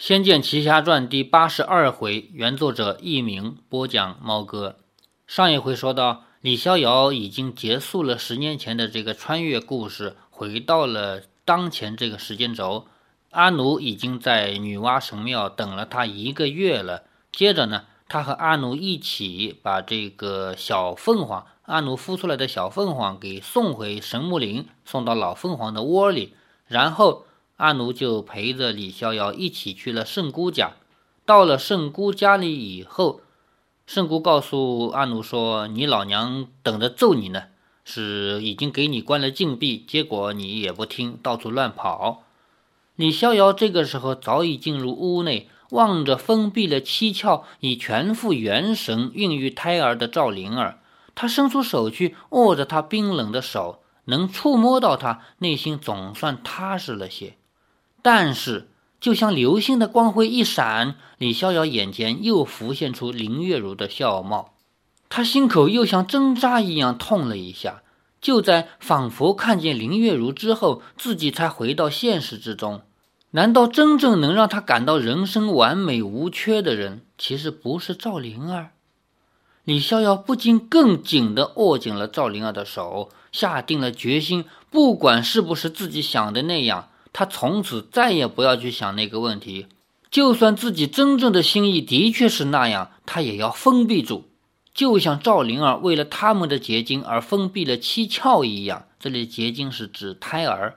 [0.06, 4.76] 《仙剑奇侠传》第八十二回，原作者佚名，播讲猫哥。
[5.26, 12.86] 上一回说到，李逍遥已经结束了十年前的这个穿越故事，回到了当前这个时间轴。
[13.30, 17.04] 阿奴已经在女娲神庙等了他一个月了。
[17.32, 26.34] 接着呢，他和阿奴一起把这个小凤凰，阿奴孵出来的小凤凰给送回神木林，送到老凤凰的窝里，
[26.66, 27.24] 然后。
[27.56, 30.72] 阿奴就陪着李逍遥一起去了圣姑家。
[31.24, 33.20] 到了圣姑家里以后，
[33.86, 37.44] 圣姑告诉阿奴说：“你老娘等着揍你呢，
[37.84, 42.22] 是已经给你关了禁闭，结果你也不听，到处乱跑。”
[42.94, 50.78] 李逍遥这个时候早已进入屋内，望着封闭了七窍、以全副元神孕育胎儿的赵灵儿，
[51.14, 57.36] 他伸出手去握着她冰冷的手，能触摸到她，内心总算踏实了些。
[58.06, 58.68] 但是，
[59.00, 64.54] 就像流星的光辉一闪，李逍遥眼前又浮现出林月如的笑貌，
[65.08, 67.82] 他心口又像针扎一样痛了一下。
[68.20, 72.82] 就在仿佛看见林月如之后，自己才回到现实之中。
[73.32, 78.70] 难道真正能让他感到人生完美无缺的人，其实不是赵灵儿？
[79.64, 86.90] 李逍遥不禁更紧地握紧了赵灵儿的手，下定了决心，不管是不是自己想的那样。
[87.18, 89.68] 他从此再也不要去想那个问题，
[90.10, 94.24] 就算自己真正的心意的确是那样，他也要封闭住，
[94.74, 98.84] 就像赵灵儿为了他们的结晶而封闭了七窍一样。
[99.00, 100.76] 这里结晶是指胎儿，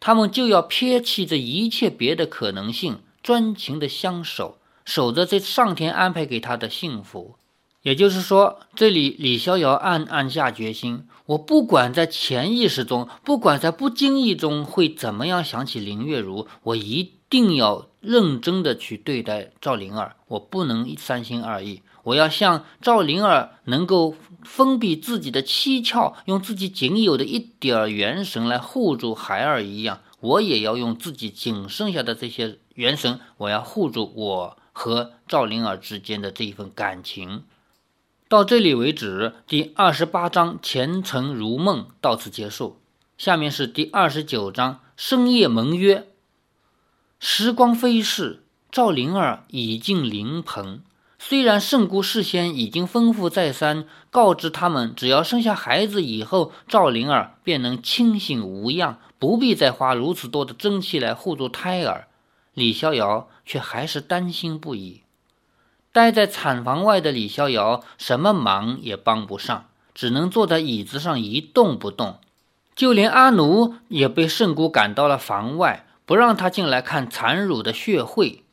[0.00, 7.36] 他们就要撇弃这一切别的可能性，专情的相守，守着这上天安排给他的幸福。
[7.82, 21.80] 也就是说，这里李逍遥暗暗下决心：我不管在潜意识中，不管在不经意中会怎么样想起林月如，我一定要认真的去对待赵灵儿，我不能三心二意。
[22.02, 37.44] 我要像赵灵儿能够封闭自己的七窍，用自己仅有的一点儿元神来护住孩儿一样，我也要用自己仅剩下的这些元神，我要护住我和赵灵儿之间的这一份感情。
[38.30, 42.80] 到这里为止，第二十八章《前程如梦》到此结束。
[43.18, 45.98] 下面是第二十九章《深夜盟约》。
[47.18, 50.80] 时光飞逝，赵灵儿已进灵棚。
[51.18, 62.06] 虽然圣姑事先已经吩咐再三，告知他们，只要生下孩子以后，赵灵儿便能清醒无恙，不必再花如此多的真气来护住胎儿。
[62.54, 65.02] 李逍遥却还是担心不已。
[65.92, 72.18] 待在产房外的李逍遥什么忙也帮不上，只能坐在椅子上一动不动。
[72.76, 78.44] 就连阿奴也被圣姑赶到了房外，不让他进来看产乳的血会。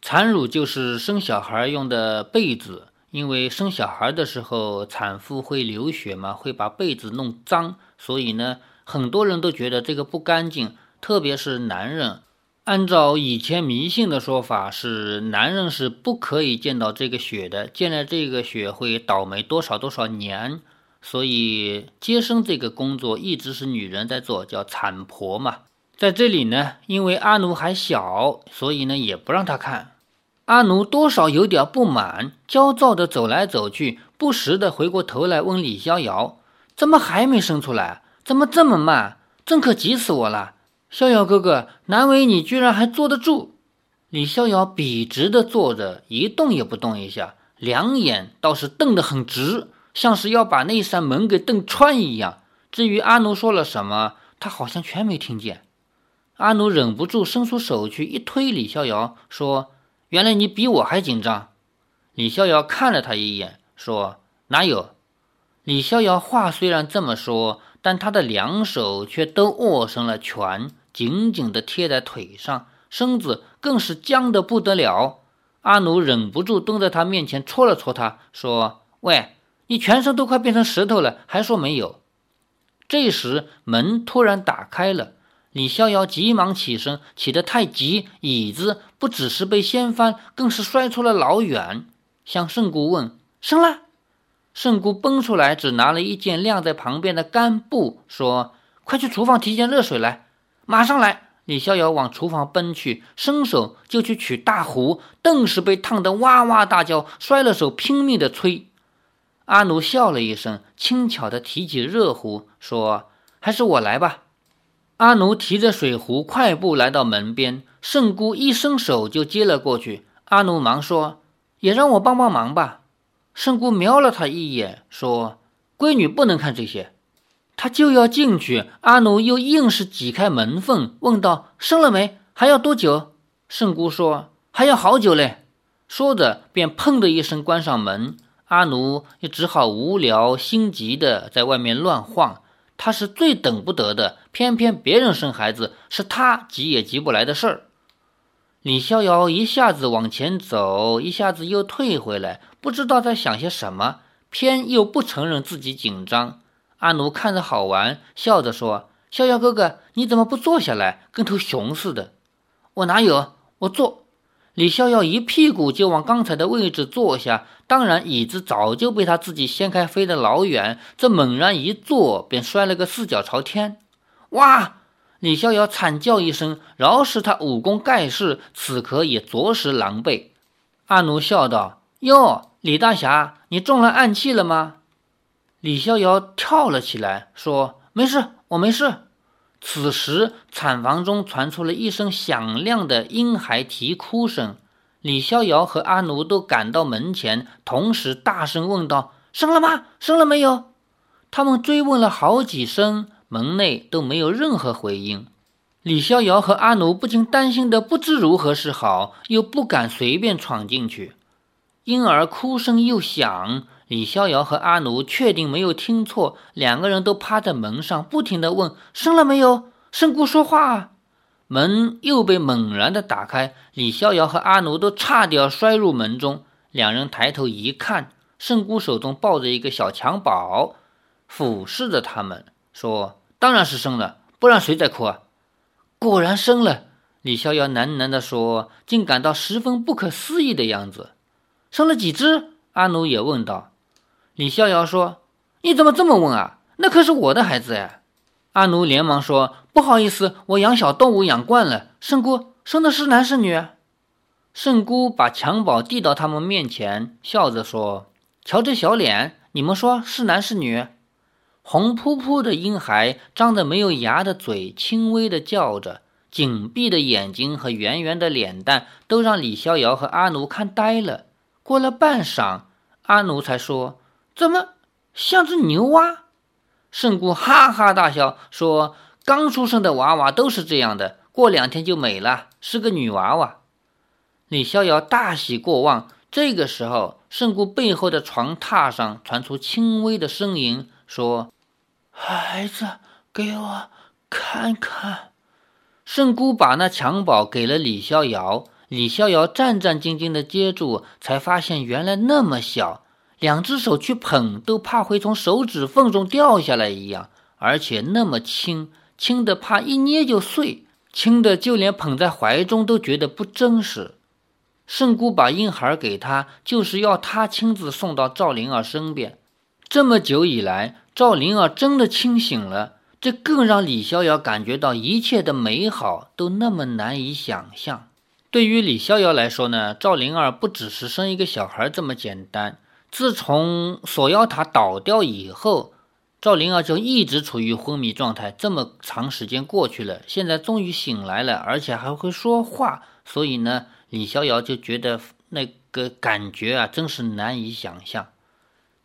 [0.00, 12.20] 产乳就是生小孩用的被子，因为生小孩的时候产妇会流血嘛，会把被子弄脏，所以呢，很多人都觉得这个不干净，特别是男人。
[12.64, 20.62] 按照以前迷信的说法，是男人是不可以见到这个血的，见了这个血会倒霉多少多少年。
[21.02, 25.58] 所以接生这个工作一直是女人在做，叫产婆嘛。
[25.94, 29.92] 在这里呢，因为阿奴还小，所以呢也不让他看。
[30.46, 36.38] 阿奴多少有点不满，焦躁地走来走去，不时地回过头来问李逍遥
[36.74, 38.00] ：“怎么还没生出来？
[38.24, 39.18] 怎么这么慢？
[39.44, 40.52] 真可急死我了！”
[40.94, 43.56] 逍遥哥哥，难为你居然还坐得住。
[44.10, 52.42] 李逍遥笔直地坐着，一动也不动一下，两眼倒是瞪得很直，像是要把那扇门给瞪穿一样。
[52.70, 55.62] 至于阿奴说了什么，他好像全没听见。
[56.36, 59.72] 阿奴忍不住伸出手去一推李逍遥，说
[60.10, 61.48] ：“原来你比我还紧张。”
[62.14, 64.90] 李逍遥看了他一眼，说：“哪有？”
[65.64, 70.70] 李逍遥话虽然这么说，但他的两手却都握成了拳。
[70.94, 75.18] 紧紧地贴在腿上，身子更是僵得不得了。
[75.62, 79.34] 阿奴忍不住蹲在他面前戳了戳他，说：“喂，
[79.66, 82.00] 你全身都快变成石头了，还说没有？”
[82.86, 85.12] 这时门突然打开了，
[85.50, 91.86] 李逍遥急忙起身，起得太急，椅子不只是被掀翻，更是摔出了老远。
[92.24, 93.80] 向圣姑问：“生了？”
[94.54, 98.54] 圣姑奔出来，只拿了一件晾在旁边的干布，说
[98.84, 100.23] ：“快去厨房提件热水来。”
[100.66, 101.22] 马上来！
[101.44, 108.68] 李逍遥往厨房奔去，伸手就去取大壶，顿时被烫得哇哇大叫，摔了手，拼命的催。
[109.44, 114.22] 阿奴笑了一声，轻巧的提起热壶，说：“还是我来吧。”
[114.96, 117.62] 阿奴提着水壶，快步来到门边。
[117.82, 120.06] 圣姑一伸手就接了过去。
[120.24, 121.20] 阿奴忙说
[121.60, 122.80] ：“也让我帮帮忙吧。”
[123.34, 125.38] 圣姑瞄了他一眼，说
[125.76, 126.92] ：“闺女不能看这些。”
[127.56, 132.18] 他就要进去，阿奴又硬是挤开门缝，问道：“生了没？
[132.32, 133.12] 还要多久？”
[133.48, 135.44] 圣姑说：“还要好久嘞。”
[135.86, 138.16] 说着便砰的一声关上门。
[138.46, 142.42] 阿奴也只好无聊心急的在外面乱晃。
[142.76, 147.62] 他是最等不得的，偏偏别人生孩子是他急也急不来的事儿。
[148.62, 156.40] 李逍遥一下子往前走，一下子又退回来，不知道在想些什么，偏又不承认自己紧张。
[156.84, 162.12] 阿奴看着好玩，笑着说：“逍遥哥哥，你怎么不坐下来，跟头熊似的
[162.74, 163.32] ？”“我哪有？
[163.60, 164.04] 我坐。”
[164.52, 170.78] 李逍遥一屁股就往刚才的位置坐下，当然椅子早就被他自己掀开飞得老远。
[170.98, 173.78] 这猛然一坐，便摔了个四脚朝天。
[174.30, 174.74] 哇！
[175.20, 180.26] 李逍遥惨叫一声，饶是他武功盖世，此刻也着实狼狈。
[180.88, 184.74] 阿奴笑道：“哟，李大侠，你中了暗器了吗？”
[185.64, 188.96] 李逍遥跳了起来，说：“没事，我没事。”
[189.62, 194.56] 此时，产房中传出了一声响亮的婴孩啼哭声。
[195.00, 199.84] 李逍遥和阿奴都赶到门前，同时大声问道：“生了吗？
[199.98, 200.64] 生了没有？”
[201.32, 205.26] 他们追问了好几声，门内都没有任何回应。
[205.80, 211.14] 李逍遥和阿奴不禁担心的不知如何是好，又不敢随便闯进去。
[211.84, 213.66] 婴儿哭声又响。
[213.94, 219.70] 李逍遥和阿奴确定没有听错，两个人都趴在门上，不停地问：“生了没有？
[219.92, 220.90] 圣姑说话。”
[221.46, 226.42] 门又被猛然地打开，李逍遥和阿奴都差点摔入门中。
[226.72, 230.74] 两人抬头一看，圣姑手中抱着一个小襁褓，
[231.28, 235.20] 俯视着他们，说：“当然是生了，不然谁在哭啊？”
[236.00, 236.86] 果然生了。
[237.22, 241.10] 李逍遥喃喃地说，竟感到十分不可思议的样子。
[241.70, 242.48] 生了几只？
[242.72, 243.70] 阿奴也问道。
[244.34, 245.22] 李逍遥说
[245.62, 246.58] ：“你怎么这么问啊？
[246.78, 248.00] 那可是我的孩子呀！”
[248.54, 251.88] 阿奴连忙说：“不好意思，我养小动物养惯了。
[252.00, 253.62] 圣姑生的是男是女？”
[254.52, 258.06] 圣姑把襁褓递到他们面前，笑着说
[258.44, 260.84] ：“瞧这小脸，你们说是男是女？”
[261.62, 271.26] 红扑扑的婴孩张着没有牙的嘴，轻微的叫着，紧闭的眼睛和圆圆的脸蛋都让李逍遥和阿奴看呆了。
[271.62, 272.62] 过了半晌，
[273.02, 274.00] 阿奴才说。
[274.34, 274.70] 怎么
[275.12, 276.24] 像只牛蛙？
[276.90, 283.60] 圣姑哈哈大笑说：“刚出生的娃娃都是这样的，过两天就没了，是个女娃娃。”
[284.48, 286.08] 李逍遥大喜过望。
[286.30, 291.52] 这个时候，圣姑背后的床榻上传出轻微的声音，说
[292.10, 292.98] ：“孩子，
[293.32, 293.90] 给我
[294.28, 295.30] 看看。”
[296.04, 303.03] 圣姑把那襁褓给了李逍遥，李逍遥战战兢兢地接住，才发现原来那么小。
[303.44, 308.88] 两只手去捧，都怕会从手指缝中掉下来一样，而且那么轻，
[309.18, 314.14] 轻的怕一捏就碎，轻的就连捧在怀中都觉得不真实。
[314.86, 319.36] 圣姑把婴孩给他，就是要他亲自送到赵灵儿身边。
[319.90, 328.08] 这么久以来，赵灵儿真的清醒了，这更让李逍遥感觉到一切的美好都那么难以想象。
[328.50, 332.78] 对于李逍遥来说呢，赵灵儿不只是生一个小孩这么简单。
[333.14, 335.94] 自从锁妖塔倒掉以后，
[336.40, 338.50] 赵灵儿就一直处于昏迷状态。
[338.50, 343.04] 这么长时间过去了，现在终于醒来了，而且还会说话。
[343.24, 348.26] 所以呢，李逍遥就觉得那个感觉啊，真是难以想象。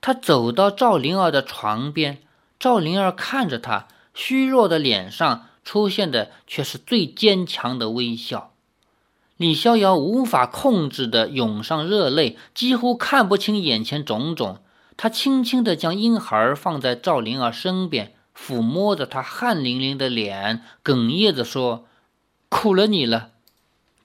[0.02, 2.24] 他走到赵灵儿的床边，
[2.60, 8.54] 赵灵儿看着他，虚弱的脸上出现的却是最坚强的微笑。
[9.40, 14.58] 李逍遥无法控制的涌上热泪，几乎看不清眼前种种。
[14.98, 21.86] 他轻轻地将婴孩放在赵灵儿身边，抚摸着她汗淋淋的脸，哽咽着说
[22.50, 23.30] ：“苦了你了。”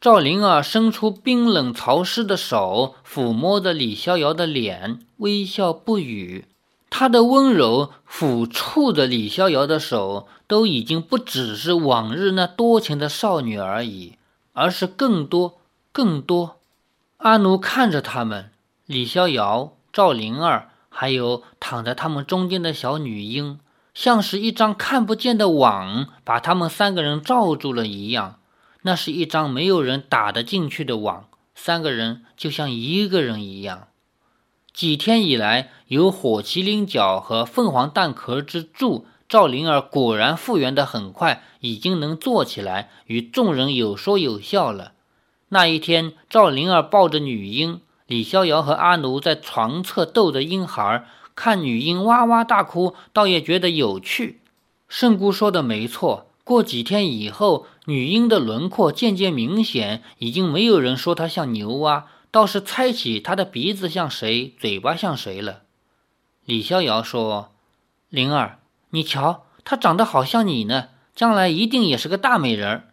[0.00, 6.44] 赵灵儿伸出冰冷潮湿的手，抚摸着李逍遥的脸，微笑不语。
[6.88, 14.12] 她的温柔抚触着李逍遥的手，都已经不只是往日那多情的少女而已。
[14.54, 15.60] 而是更多、
[15.92, 16.56] 更多。
[17.18, 18.50] 阿奴看着他们，
[18.86, 23.60] 李逍遥、赵灵儿，还有躺在他们中间的小女婴，
[23.92, 28.38] 像是一张看不见的网，把他们三个人罩住了一样。
[28.82, 33.88] 那是一张没有人打得进去的网，三个人就像一个人一样。
[34.74, 44.92] 几天以来，有火麒麟角和凤凰蛋壳之助赵灵儿果然复原的很快，已经能坐起来，与众人有说有笑了。
[45.48, 54.40] 那一天，赵灵儿抱着女婴，李逍遥和阿奴在床侧逗着婴孩，看女婴哇哇大哭，倒也觉得有趣。
[54.88, 65.62] 圣姑说的没错，过几天以后，女婴的轮廓渐渐明显，已经没有人说她像牛蛙，倒是猜起她的鼻子像谁，嘴巴像谁了。
[66.44, 67.52] 李逍遥说
[68.10, 68.58] ：“灵儿。”
[68.94, 72.84] 你瞧，她长得好像你呢，将来一定也是个大美人儿。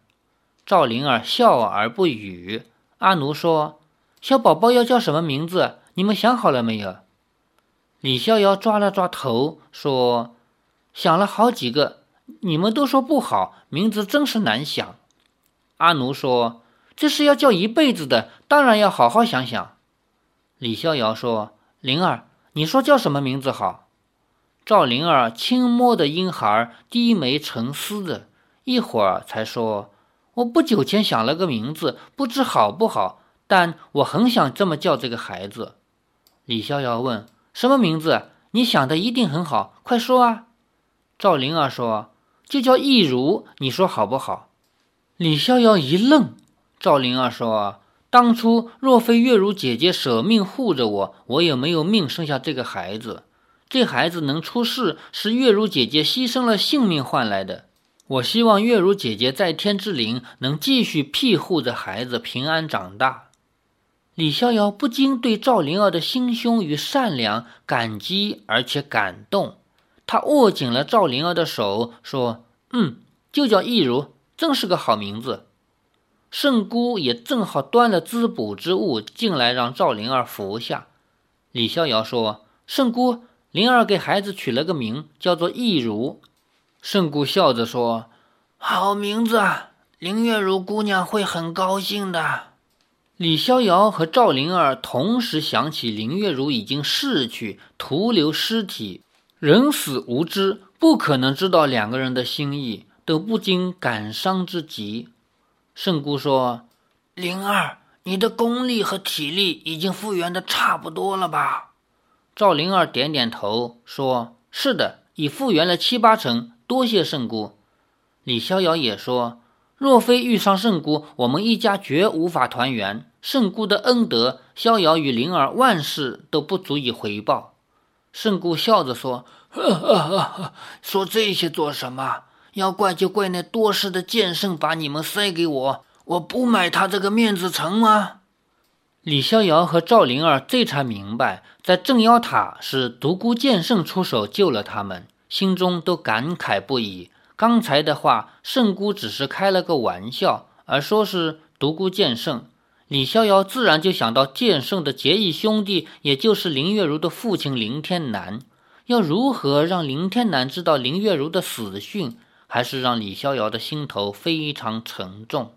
[0.66, 2.64] 赵灵儿笑而不语。
[2.98, 3.80] 阿奴说
[4.20, 5.78] ：“小宝宝要叫什么名字？
[5.94, 6.96] 你们想好了没有？”
[8.02, 10.36] 李逍遥抓了抓头说
[10.92, 12.00] ：“想了好几个，
[12.40, 14.96] 你们都说不好，名字真是难想。”
[15.78, 16.64] 阿奴说
[16.98, 19.78] ：“这是要叫一辈子的，当然要好好想想。”
[20.58, 23.86] 李逍遥说：“灵儿，你说叫什么名字好？”
[24.72, 28.28] 赵灵儿轻摸的婴孩，低眉沉思着
[28.64, 29.92] 一会儿，才说
[30.36, 35.76] ：“我不久前想了个名字，不知好不好，但我很想这么叫这个孩子。”
[36.48, 38.30] 李逍遥问：“什么名字？
[38.52, 40.46] 你想的一定很好，快说啊！”
[41.20, 42.12] 赵灵儿说
[42.48, 44.52] ：“就叫易如，你说好不好？”
[45.18, 46.34] 李逍遥一愣。
[46.80, 53.24] 赵灵儿说：“当初若非月如姐姐舍命护着我，我也没有命生下这个孩子。”
[53.72, 57.64] 这孩子能出世，是月如姐姐牺牲了性命换来的。
[58.06, 63.30] 我希望月如姐姐在天之灵能继续庇护着孩子平安长大。
[64.14, 69.56] 李逍遥不禁对赵灵儿的心胸与善良感激，而且感动。
[70.06, 72.98] 他握紧了赵灵儿的手，说：“嗯，
[73.32, 75.46] 就叫易如，真是个好名字。”
[76.30, 80.88] 圣姑也正好端了滋补之物进来，让赵灵儿服下。
[81.54, 86.22] 李逍遥说：“圣姑。”灵儿给孩子取了个名，叫做易如。
[86.82, 88.06] 圣姑笑着说
[88.58, 89.42] ：“好名字，
[90.00, 92.54] 林月如姑娘会很高兴的。”
[93.18, 99.02] 李逍遥和赵灵儿同时想起林月如已经逝去，徒留尸体，
[99.38, 105.10] 人死无知，不可能知道两个人的心意，都不禁感伤之极。
[105.76, 106.68] 圣姑说
[107.14, 111.71] ：“灵儿，你的功力和体力已经复原的差不多了吧？”
[112.36, 117.52] 赵灵儿点点头，说：“是的，已复原了七八成，多谢圣姑。”
[118.24, 119.42] 李逍遥也说
[119.78, 123.06] ：“若非遇上圣姑，我们一家绝无法团圆。
[123.22, 127.54] 圣姑的恩德，逍遥与灵儿万事都不足以回报。”
[128.14, 132.24] 圣姑笑着说：“呵呵呵，说这些做什么？
[132.54, 138.21] 要怪就怪那多事的剑圣把你们塞给我，我不买他这个面子成吗？”
[139.04, 147.10] 李逍遥和赵灵儿这才明白，在镇妖塔是独孤剑圣出手救了他们，心中都感慨不已。
[147.36, 152.46] 刚才的话，圣姑只是开了个玩笑，而说是独孤剑圣，
[152.88, 158.40] 李逍遥自然就想到剑圣的结义兄弟，也就是林月如的父亲林天南。
[158.86, 162.16] 要如何让林天南知道林月如的死讯，
[162.46, 165.54] 还是让李逍遥的心头非常沉重。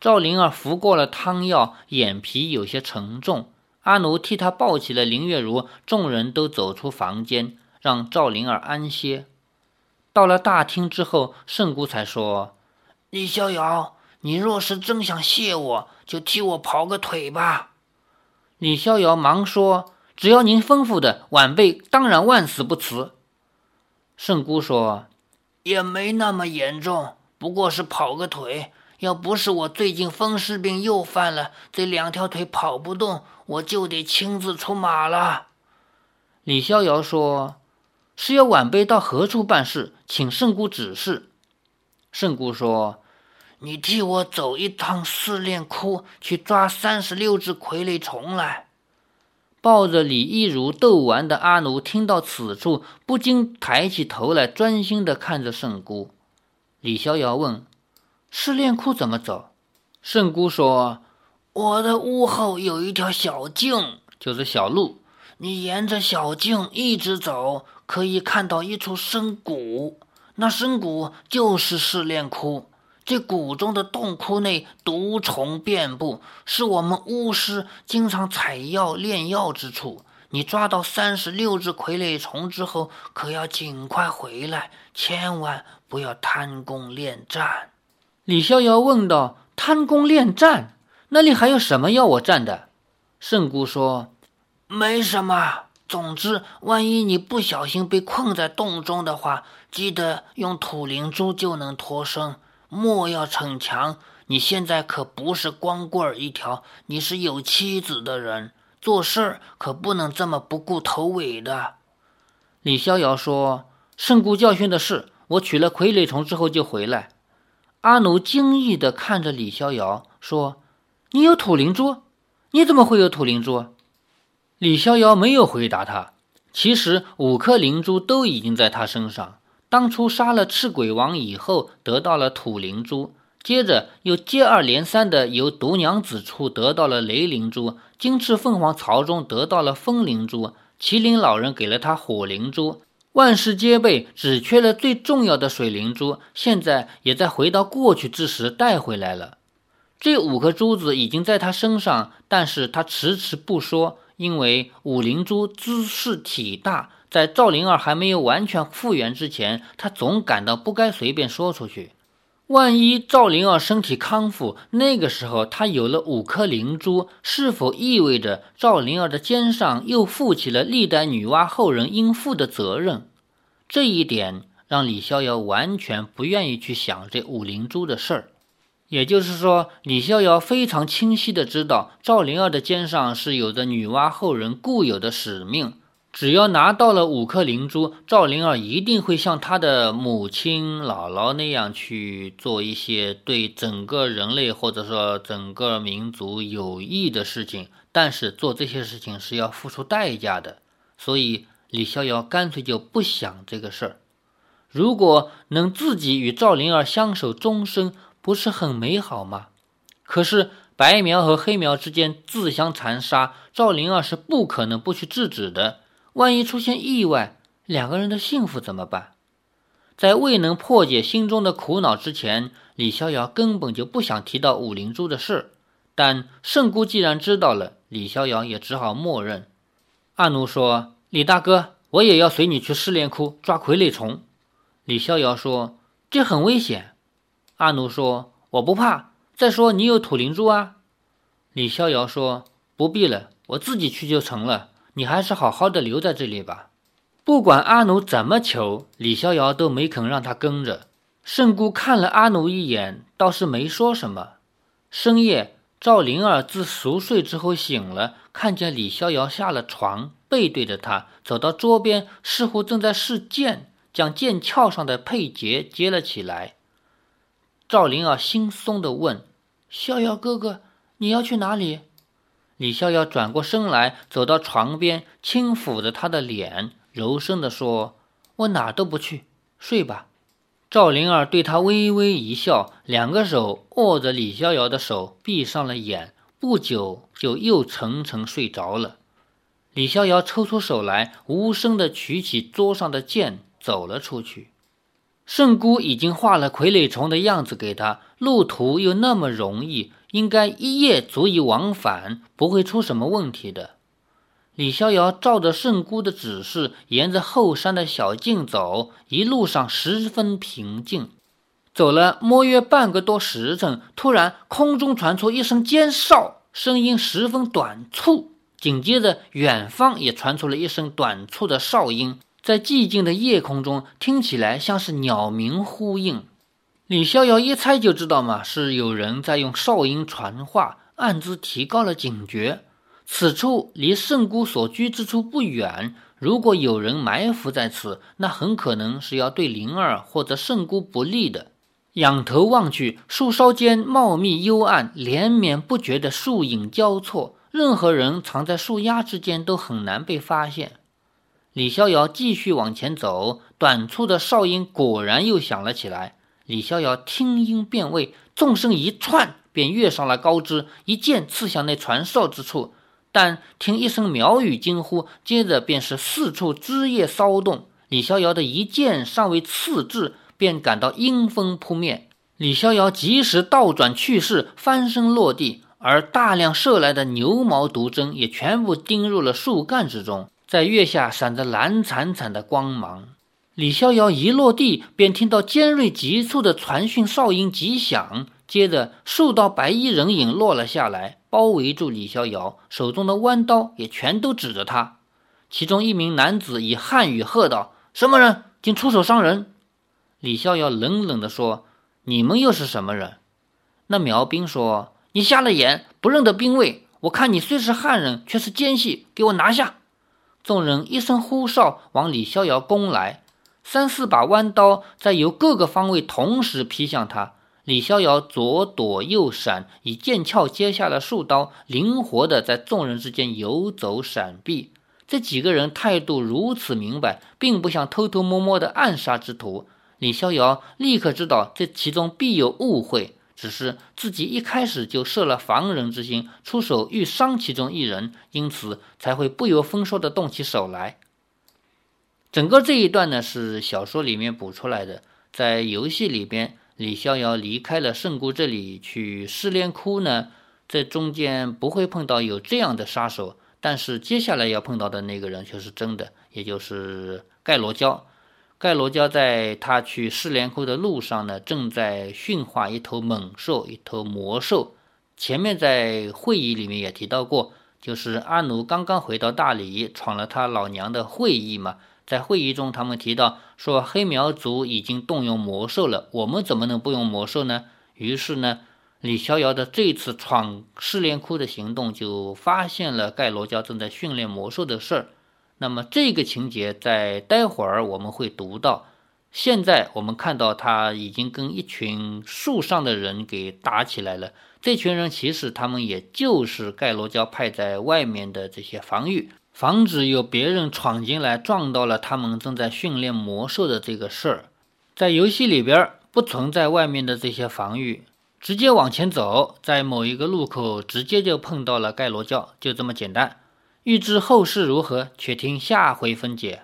[0.00, 3.52] 赵灵儿服过了汤药，眼皮有些沉重。
[3.82, 9.26] 阿奴替她抱起了林月如，众人都走出房间，让赵灵儿安歇。
[10.14, 12.56] 到了大厅之后，圣姑才说
[13.10, 17.72] ：“李逍遥，你若是真想谢我，就替我跑个腿吧。”
[18.56, 23.12] 李逍遥忙说：“只要您吩咐的，晚辈当然万死不辞。”
[24.16, 25.06] 圣姑说
[25.64, 35.46] ：“也没那么严重，不过是跑个腿。”要不是我最近风湿病又犯了，这两条腿跑不动，我就得亲自出马了。
[36.44, 37.56] 李逍遥说
[38.14, 41.30] ：“是要晚辈到何处办事，请圣姑指示。”
[42.12, 43.02] 圣姑说
[43.60, 48.66] ：“你替我走一趟试炼窟，去抓三十六只傀儡虫来。”
[49.62, 56.10] 抱着李一如逗玩的阿奴听到此处，不禁抬起头来，专心的看着圣姑。
[56.82, 57.64] 李逍遥问。
[58.30, 59.50] 试炼窟怎么走？
[60.00, 61.02] 圣姑说
[61.52, 65.02] ：“我的屋后有一条小径，就是小路。
[65.38, 70.00] 你沿着小径一直走，可以看到一处深谷。
[70.36, 72.70] 那深谷就是试炼窟。
[73.04, 80.04] 这谷中的洞窟内毒虫遍布，是我们巫师经常采药炼药之处。
[80.30, 87.69] 你抓到三十六只傀儡虫之后，可要尽快回来，千万不要贪功恋战。”
[88.30, 90.76] 李逍遥问道：“贪功恋战，
[91.08, 92.68] 那里还有什么要我战的？”
[93.18, 94.14] 圣姑说
[94.68, 95.64] ：“没什么。
[95.88, 102.36] 总之，万一你不小心被困在洞中的话，记得用土灵珠就能脱身，
[102.68, 103.96] 莫要逞强。
[104.26, 111.74] 你现在可不是光棍儿一条，你是有妻子的人，做事儿可不能这么不顾头尾的。”
[112.62, 113.64] 李逍遥说
[113.98, 117.08] ：“圣姑教训的是，我取了傀儡虫之后就回来。”
[117.82, 120.56] 阿奴惊异地看着李逍遥说
[121.12, 122.02] ：“你有土灵珠？
[122.50, 123.64] 你怎么会有土灵珠？”
[124.58, 126.12] 李逍遥没有回答他。
[126.52, 129.38] 其实五颗灵珠都已经在他身上。
[129.70, 133.14] 当初杀了赤鬼王以后，得到了土灵珠。
[133.42, 149.38] 接着又接二连三的由毒娘子处得到了雷灵珠，金翅凤凰巢中得到了风灵珠，麒麟老人给了他火灵珠，万事皆备，只缺了最重要的水灵珠，现在也在回到过去之时带回来了。
[149.98, 161.90] 这五颗珠子已经在他身上，但是他迟迟不说，因为五灵珠姿势体大，在赵灵儿还没有完全复原之前，他总感到不该随便说出去。
[162.50, 173.06] 万一赵灵儿身体康复，那个时候她有了五颗灵珠，是否意味着赵灵儿的肩上又负起了历代女娲后人应负的责任？
[173.68, 178.28] 这一点让李逍遥完全不愿意去想这五灵珠的事儿。
[178.88, 185.74] 也就是说，李逍遥非常清晰的知道赵灵儿的肩上是有着女娲后人固有的使命。
[186.12, 197.68] 只要拿到了五颗灵珠，赵灵儿一定会像她的母亲姥姥那样去做一些对整个人类或者说整个民族有益的事情。
[197.92, 200.58] 但是做这些事情是要付出代价的，
[200.96, 203.96] 所以李逍遥干脆就不想这个事儿。
[204.68, 209.48] 如果能自己与赵灵儿相守终生，不是很美好吗？
[210.04, 215.79] 可是白苗和黑苗之间自相残杀，赵灵儿是不可能不去制止的。
[216.14, 217.36] 万一出现意外，
[217.66, 219.12] 两个人的幸福怎么办？
[219.96, 225.52] 在未能破解心中的苦恼之前，李逍遥根本就不想提到五灵珠的事。
[225.94, 229.46] 但圣姑既然知道了，李逍遥也只好默认。
[230.14, 234.22] 阿奴说：“李大哥，我也要随你去试炼窟抓傀儡虫。”
[234.86, 235.78] 李逍遥说
[236.10, 236.94] ：“这很危险。”
[237.58, 239.12] 阿奴说：“我不怕。
[239.36, 240.76] 再说你有土灵珠啊。”
[241.52, 242.46] 李逍遥说
[242.76, 246.70] ：“不必了，我自己去就成了。”你还是好好的留在这里吧。
[247.24, 250.88] 不管阿奴怎么求，李逍遥都没肯让他跟着。
[251.22, 254.34] 圣姑看了阿奴一眼，倒是没说什么。
[254.90, 266.54] 深夜，赵灵儿自熟睡之后醒了，看见李逍遥下了床，背对着他，走到桌边，似乎正在试剑，将剑鞘上的佩结接了起来。
[267.68, 269.22] 赵灵儿心松的问
[269.70, 270.62] ：“逍遥哥哥，
[270.96, 271.80] 你要去哪里？”
[272.60, 277.96] 李逍遥转过身来，走到床边，轻抚着他的脸，柔声地说
[278.36, 279.24] ：“我哪都不去，
[279.58, 280.08] 睡吧。”
[280.68, 288.96] 赵灵儿对他微微一笑，两个手握着李逍遥的手，闭上了眼，不久就又沉沉睡着了。
[289.72, 294.50] 李逍遥抽出手来，无声地取起桌上的剑，走了出去。
[295.24, 299.92] 圣姑已经画了傀儡虫的样子给他，路途又那么容易。
[300.12, 303.70] 应该一夜足以往返，不会出什么问题的。
[304.54, 311.08] 李逍遥照着圣姑的指示，沿着后山的小径走，一路上十分平静。
[311.72, 318.32] 走了摸约半个多时辰，突然空中传出一声尖哨，声音十分短促。
[318.58, 326.24] 紧接着，远方也传出了一声短促的哨音，在寂静的夜空中听起来像是鸟鸣呼应。
[326.90, 332.64] 李逍遥一猜就知道嘛，是有人在用哨音传话，暗自提高了警觉。
[333.06, 341.52] 此处离圣姑所居之处不远，如果有人埋伏在此，那很可能是要对灵儿或者圣姑不利的。
[341.92, 350.72] 仰头望去，树梢间茂密幽暗，连绵不绝的树影交错，任何人藏在树丫之间都很难被发现。
[351.52, 356.16] 李逍遥继续往前走，短促的哨音果然又响了起来。
[356.50, 362.74] 李逍遥听音辨位，纵身一窜，便跃上了高枝，一剑刺向那传哨之处。
[363.12, 367.66] 但听一声苗语惊呼，接着便是四处枝叶骚动。
[367.88, 372.08] 李逍遥的一剑尚未刺至，便感到阴风扑面。
[372.36, 383.10] 李逍遥及时倒转去势，翻身落地，而大量射来的牛毛毒针也全部钉入了树干之中，在月下闪着蓝惨惨的光芒。
[383.60, 394.96] 李逍遥一落地，便听到尖锐急促的传讯哨音急响，接着数道白衣人影落了下来，包围住李逍遥，手中的弯刀也全都指着他。
[395.50, 399.52] 其中一名男子以汉语喝道：“什么人，竟出手伤人？”
[400.20, 401.66] 李逍遥冷冷地说
[402.04, 403.18] ：“你们又是什么人？”
[403.88, 406.86] 那苗兵说：“你瞎了眼，不认得兵位。
[407.00, 409.74] 我看你虽是汉人，却是奸细，给我拿下！”
[410.42, 413.22] 众人一声呼哨，往李逍遥攻来。
[413.62, 417.34] 三四把弯刀在由各个方位同时劈向他。
[417.64, 424.72] 李逍遥左躲右闪，以剑鞘接下了数刀，灵活的在众人之间游走闪避。
[425.06, 429.68] 这几个人态度如此明白，并不像偷偷摸摸的暗杀之徒。
[429.98, 440.99] 李逍遥立刻知道这其中必有误会，只是自己一开始就设了防人之心，出手欲伤其中一人，因此才会不由分说的动起手来。
[442.32, 446.56] 整个这一段呢，是小说里面补出来的，在游戏里边。
[446.76, 450.28] 李逍遥离开了圣姑这里去试炼窟呢，
[450.66, 458.06] 在中间不会碰到有这样的杀手，但是接下来要碰到的那个人却是真的，也就是盖罗娇。
[458.56, 464.74] 盖罗娇在他去试炼窟的路上呢，正在驯化一头猛兽，一头魔兽。
[465.18, 471.76] 前面在会议里面也提到过，就是阿奴刚刚回到大理，闯了他老娘的会议嘛。
[472.10, 477.66] 在会议中，他们提到说黑苗族已经动用魔兽了，我们怎么能不用魔兽呢？
[477.94, 478.58] 于是呢，
[479.00, 485.06] 李逍遥的这次闯试炼窟的行动就发现了盖罗娇正在训练魔兽的事儿。
[485.58, 488.88] 那么这个情节在待会儿我们会读到。
[489.30, 494.32] 现在我们看到他已经跟一群树上的人给打起来了。
[494.60, 499.30] 这群人其实他们也就是盖罗娇派在外面的这些防御。
[499.60, 504.44] 防止有别人闯进来撞到了他们正在训练魔兽的这个事儿，
[504.96, 508.04] 在游戏里边不存在外面的这些防御，
[508.40, 513.36] 直接往前走，在某一个路口直接就碰到了盖罗教，就这么简单。
[513.82, 516.62] 欲知后事如何，且听下回分解。